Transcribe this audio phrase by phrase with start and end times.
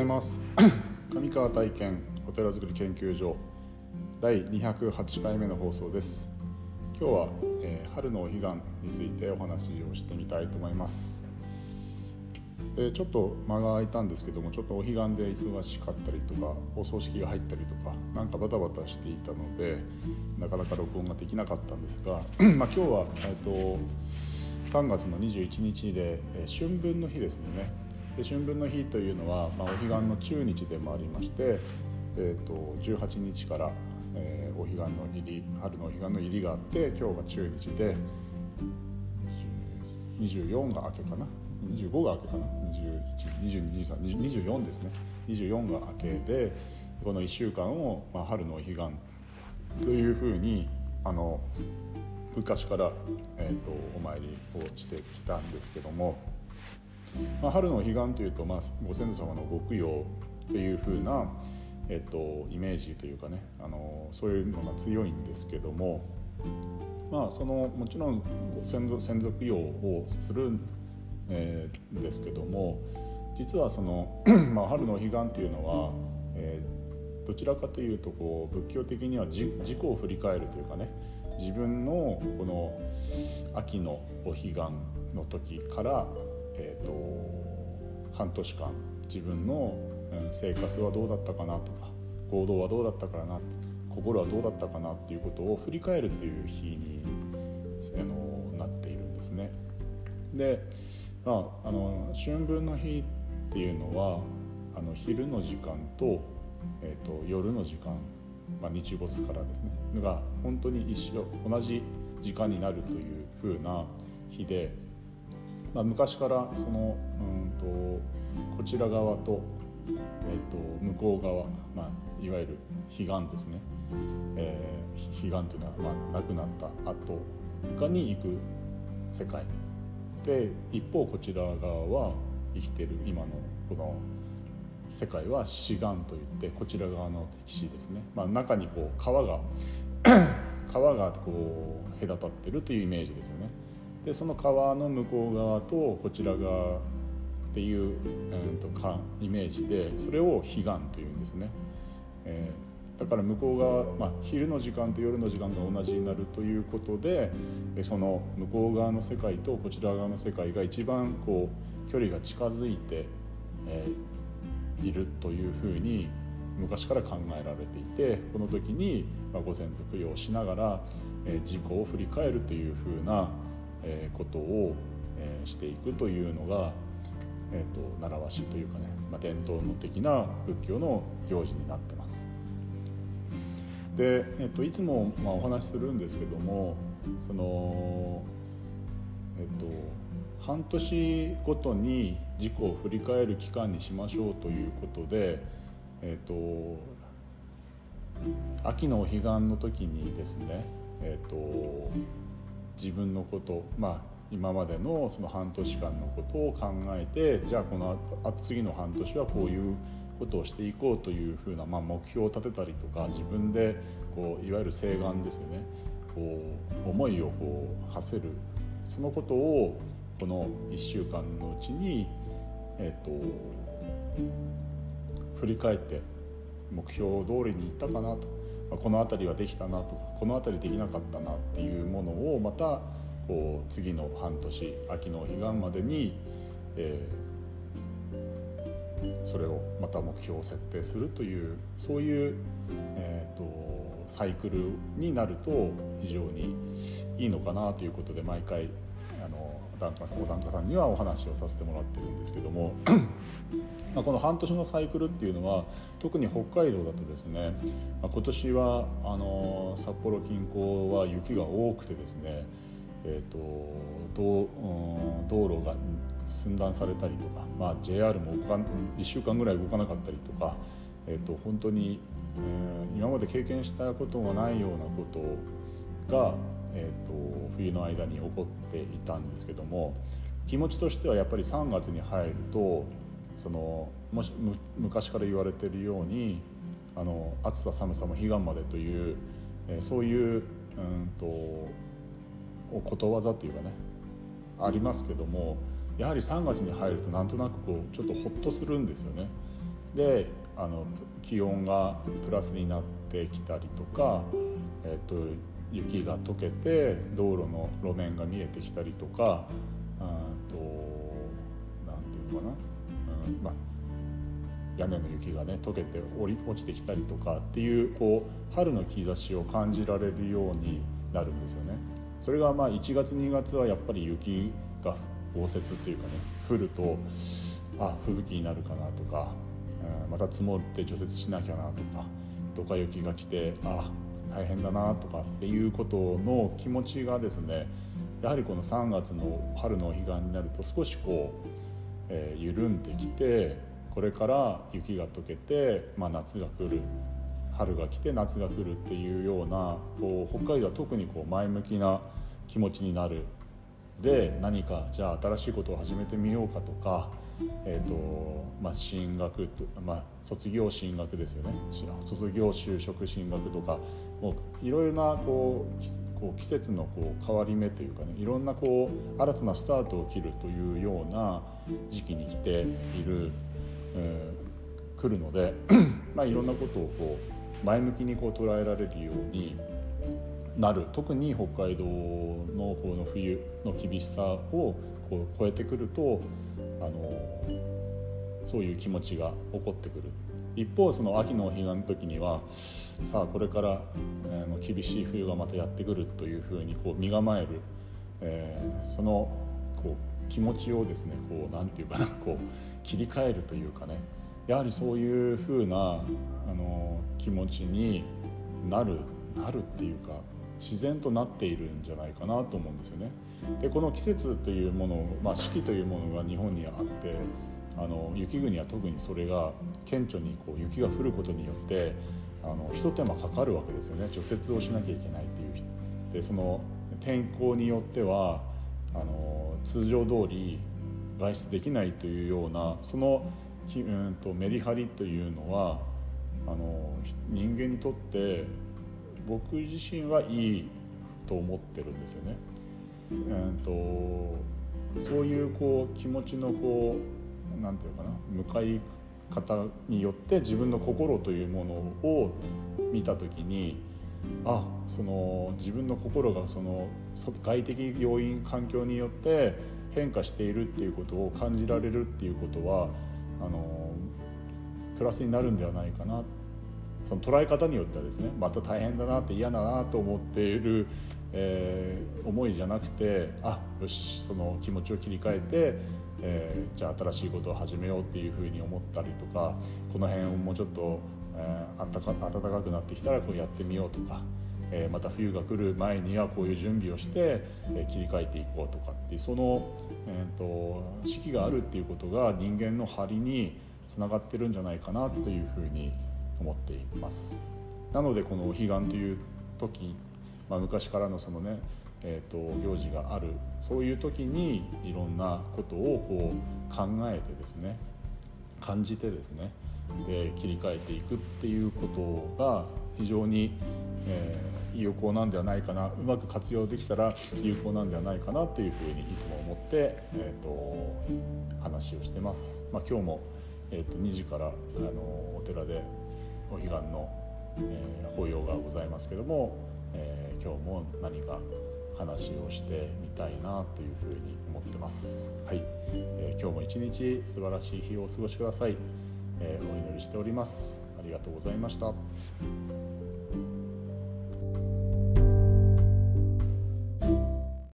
[0.00, 0.40] ございます。
[1.12, 3.36] 上川体験お寺づくり研究所
[4.22, 6.32] 第208回目の放送です。
[6.98, 7.28] 今日は、
[7.62, 8.46] えー、春のお彼岸
[8.82, 11.24] についてお話をしてみたいと思います、
[12.76, 14.98] えー、ちょっと間が空いたんですけどもちょっとお彼岸で
[15.32, 19.78] 忙しかったりとかお葬式が入ったりとかなんかバタバタしていたので
[20.38, 22.22] なかなか録音ができなかったんですが
[22.56, 23.78] まあ今日は、えーと、
[24.66, 27.89] 3月の21日で、えー、春分の日ですね。
[28.16, 31.58] で春分の日というのは、まあ、お彼岸の中日でもありまして、
[32.16, 33.70] えーと、18日から、
[34.14, 37.96] えー、お彼岸の入り春のお彼岸の入りがあって今日が中日で
[40.18, 41.26] 24が明けかな
[41.72, 42.46] ？25が明けかな
[43.42, 44.90] ？21222324ですね
[45.28, 46.52] 24が明けで
[47.02, 48.76] この1週間を、まあ、春のお彼岸
[49.82, 50.68] というふうに
[51.04, 51.40] あの
[52.36, 52.92] 昔から、
[53.38, 56.39] えーとお参りをしてきたんですけども。
[57.42, 60.06] まあ、春の彼岸というと、まあ、ご先祖様のご供養
[60.44, 61.28] っていう風な、
[61.88, 66.04] えっと、イメージというかねあのそういうのが強いんですけども、
[67.10, 68.22] まあ、そのもちろん
[68.66, 70.60] 先祖先祖供養をするん、
[71.28, 72.80] え、ですけども
[73.36, 75.92] 実はその、 まあ、春の彼岸というのは、
[76.34, 80.90] えー、どちらかというとこう仏教的には自己を振り返るというかね
[81.38, 82.78] 自分のこの
[83.54, 84.54] 秋のお彼岸
[85.14, 86.06] の時から
[86.60, 88.72] えーと、半年間
[89.06, 89.74] 自分の
[90.30, 91.88] 生活はどうだったかなとか
[92.30, 93.40] 行動はどうだったかな
[93.88, 97.02] 心はどうだったかなっていうことを振り返るという日に
[97.96, 99.50] あのなっているんですね。
[100.34, 100.62] で、
[101.24, 103.02] まあ、あの春分の日
[103.50, 104.20] っていうのは
[104.76, 106.22] あの昼の時間と,、
[106.82, 107.98] えーと、夜の時間、
[108.60, 111.82] まあ、日没からですねが本当に一緒同じ
[112.20, 113.84] 時間になるというふうな
[114.30, 114.72] 日で
[115.74, 117.64] まあ、昔からそのうんと
[118.56, 119.40] こちら側と,、
[119.88, 119.96] えー、
[120.50, 121.44] と向こう側、
[121.74, 122.58] まあ、いわゆる
[122.88, 123.60] 彼岸ですね、
[124.36, 127.20] えー、彼岸というのは、まあ、亡くなった後
[127.78, 128.38] がに行く
[129.12, 129.44] 世界。
[130.24, 132.14] で一方こちら側は
[132.54, 133.28] 生きてる今の
[133.68, 133.94] この
[134.92, 139.38] 世界は死岸といってこちら側の岸ですね、まあ、中にこう川が
[140.70, 143.48] 川がこう隔たってるというイメージですよね。
[144.04, 146.80] でその川の向こう側とこちら側っ
[147.52, 151.50] ていう、うんと、かイメージでそれを彼岸というんですね、
[152.24, 157.30] えー、だから向こう側、まあ、昼の時間と夜の時間が同じになるということで
[157.82, 161.50] その向こう側の世界とこちら側の世界が一番こ
[161.88, 163.06] う距離が近づいて、
[163.66, 166.08] えー、いるというふうに
[166.58, 170.80] 昔から考えられていてこの時に、まあ、ご先祖供養しながら、
[171.26, 173.28] えー、自己を振り返るというふうな
[173.82, 174.74] えことを、
[175.18, 176.72] えしていくというのが、
[177.52, 182.26] えーと、習わしというかね、まあ、伝統の的な仏教の行事になってます。
[183.96, 186.76] で、えーと、いつも、まあ、お話しするんですけども
[187.20, 188.22] その
[189.38, 189.66] えっ、ー、と
[190.40, 195.42] 半年ごとに自己を振り返る期間にしましょうということで、
[196.00, 196.80] えーと、
[198.64, 200.64] 秋のお彼岸の時にですね、
[201.02, 201.90] えーと
[202.80, 209.76] 自分のことまあ今までのその半年間のことを考えてじゃあこのあと次の半年はこういう
[210.18, 213.76] ことをしていこうというふうな、まあ、目標を立てたりとか自分で
[214.14, 215.64] こういわゆる請願ですよね。
[216.14, 216.42] こ
[216.86, 218.30] う思いをこう馳せる。
[218.84, 219.80] そのことを
[220.18, 222.06] この1週間のうちに、
[222.78, 223.10] えーと、
[225.40, 226.02] 振り返って
[226.70, 228.39] 目標通りにいったかなと。
[228.76, 232.80] この辺りはできたなとかこの辺りできなかったなっていうものをまた
[233.26, 236.18] こう次の半年秋の彼岸までに、
[236.76, 242.34] えー、それをまた目標を設定するというそういう、
[242.96, 245.70] えーと、サイクルになると
[246.00, 246.54] 非常に
[247.18, 248.68] いいのかなということで毎回
[249.24, 252.74] あの檀家さんお檀家さんにはお話をさせてもらってるんですけども
[253.94, 255.64] まあこの半年のサイクルっていうのは
[255.98, 257.52] 特に北海道だとですね、
[258.02, 262.44] まあ、今年はあの札幌近郊は雪が多くてですね、
[263.04, 263.38] えーと、
[264.14, 264.48] 道
[265.28, 265.74] 道路が
[266.26, 268.54] 寸断されたりとか、まあ、JR も動か
[268.98, 270.56] 1週間ぐらい動かなかったりとか、
[271.06, 272.00] えーと、本当に、
[272.38, 275.04] えー、今まで経験したことがないようなこ
[276.08, 276.34] とが、
[276.74, 279.94] えーと冬の間に起こっていたんですけども
[280.46, 282.84] 気持ちとしてはやっぱり3月に入ると
[283.36, 284.32] そのもし
[284.76, 286.42] 昔から言われているように
[286.96, 289.16] あの暑さ寒さも彼岸までという、
[289.68, 290.42] えー、そういう、
[290.76, 291.68] うんと、
[292.84, 293.72] ことわざというかね
[294.58, 295.56] ありますけども
[295.96, 299.28] やはり3月に入るとなんとなくこうちょっとホッとするんですよね。
[299.94, 300.26] で
[300.56, 300.86] あの
[301.22, 304.22] 気温がプラスになってきたりとか、
[304.84, 305.14] えーと、
[305.72, 309.44] 雪が溶けて道路の路面が見えてきたりとか
[309.98, 310.54] 何て
[312.30, 312.52] 言うのかな、
[313.26, 313.54] うんまあ、
[314.76, 320.80] 屋根の雪がね溶けて落ちてきたりとかっていうこう春の兆しを感じられるように
[321.12, 321.74] なるんですよね。
[322.20, 324.52] それがまあ1月2月はやっぱり雪
[324.84, 324.96] が
[325.34, 326.12] 豪雪っていうかね
[326.48, 326.98] 降ると
[327.78, 329.30] あ吹雪になるかなとか、
[330.04, 332.04] うん、また積もって除雪しなきゃなとか
[332.54, 333.90] ドカ雪が来てあ
[334.30, 337.66] 大変だなとかっていうことの気持ちがですね
[338.22, 341.48] やはりこの3月の春の彼岸になると少しこう、
[342.08, 343.58] えー、緩んできて
[343.94, 346.80] これから雪が溶けて、まあ、夏が来る
[347.52, 352.00] 春が来て夏が来るっていうようなこう北海道は特にこう前向きな
[352.46, 353.22] 気持ちになる。
[354.00, 357.10] で何かじゃあ新しいことを始めてみようかとか、
[357.66, 361.52] えーとまあ、進学と、まあ、卒業進学ですよね。
[362.06, 363.78] 卒業就職進学とか
[364.20, 364.50] もう。
[364.62, 371.42] いろいろなこうこう季節のこう変わり目というかねいろんなこう新たなスタートを切るというような
[371.88, 373.32] 時期に来ている、
[373.96, 375.54] えー、来るので
[376.14, 377.18] まあいろんなことをこ
[377.62, 379.56] う前向きにこう捉えられるように
[380.56, 380.84] なる。
[380.92, 384.76] 特に北海道のこの冬の厳しさをこ
[385.12, 386.20] う超えてくると
[386.80, 386.90] あの
[388.44, 390.10] そういう気持ちが起こってくる
[390.56, 392.40] 一方その秋のお彼岸の時には
[393.04, 393.80] さあこれから、
[394.30, 397.48] えー、厳しい冬がまたやってくるというふうにこう身構える、
[398.20, 399.30] えー、その
[399.76, 402.38] こう気持ちをですねこうなんていうかな こう
[402.82, 403.98] 切り替えるというかね
[404.46, 408.04] やはりそういうふうなあの気持ちに
[408.68, 408.98] なる
[409.36, 410.12] なるっていうか
[410.58, 413.10] 自然となっているんじゃないかなと思うんですよね。
[413.60, 417.14] でこの季節というもの、まあ、四季というものが日本にあって
[417.80, 419.52] あの雪国は特にそれが
[419.86, 421.94] 顕著にこう雪が降ることによって
[422.44, 425.64] あの一手間かかるわけですよね除雪をしなきゃいけないっていう
[426.12, 426.60] でその
[427.00, 428.42] 天候によっては
[428.94, 430.58] あの通常通り
[431.18, 433.30] 外出できないというようなその、
[433.76, 435.78] うんと、メリハリというのは
[436.46, 436.96] あの
[437.28, 438.44] 人間にとって
[439.26, 440.68] 僕自身はいい
[441.26, 442.36] と思ってるんですよね。
[443.12, 447.19] うんとそういうこう気持ちのこう
[447.60, 448.80] なんていうかな向かい
[449.30, 451.74] 方によって自分の心というもの
[452.08, 452.34] を
[452.92, 453.80] 見た時に
[454.44, 459.54] あその自分の心がその外的要因環境によって
[459.92, 462.88] 変化しているっていうことを感じられるっていうことは
[463.40, 463.92] あの
[464.98, 466.22] プラスになるんではないかな。
[467.08, 470.86] その捉え方によってはですねまた大変だなって嫌だなと思っている、
[471.32, 475.74] えー、思いじゃなくてあよしその気持ちを切り替えて、
[476.22, 479.54] えー、じゃあ新しいことを始めようっていうふうに思ったりとか
[479.92, 481.00] この辺をもうちょっと、
[481.36, 484.20] えー、あったか暖かくなってきたらこうやってみようとか。
[484.72, 487.42] えまた冬が来る前にはこういう準備をして、
[487.74, 489.68] え切り替えていこうとかってその、
[490.06, 493.56] えーと四季があるっていうことが人間の張りに
[493.90, 495.92] つながってるんじゃないかなというふうに
[496.40, 497.44] 思っています
[497.92, 499.18] なのでこのお彼岸という
[499.58, 499.96] 時、
[500.48, 501.58] まあ、昔からのそのね、
[502.02, 503.28] えーと、行事がある
[503.60, 507.76] そういう時にいろんなことをこう考えてですね
[508.60, 509.50] 感じてですね
[510.06, 512.64] で切り替えていくっていうことが
[512.96, 513.58] 非常に、
[514.06, 520.96] えー、有効なんではないかなうまく活用できたら有効なんではないかなというふうにいつも思って、えーと、
[521.62, 522.60] 話をしてます。
[522.72, 523.20] まあ、今日も、
[523.70, 525.00] えーと、と2時からあの
[525.36, 525.82] お寺で
[526.50, 527.08] お彼岸の、
[527.58, 529.56] えー、法要がございますけども、
[529.94, 531.38] えー、今日も何か
[532.00, 535.34] 話をしてみたいなというふうに思ってます。
[535.46, 538.76] はい、えー、今日も一日素晴らしい日をお過ごしください、
[539.40, 540.84] えー、お祈りしております。
[540.98, 541.92] ありがとうございました。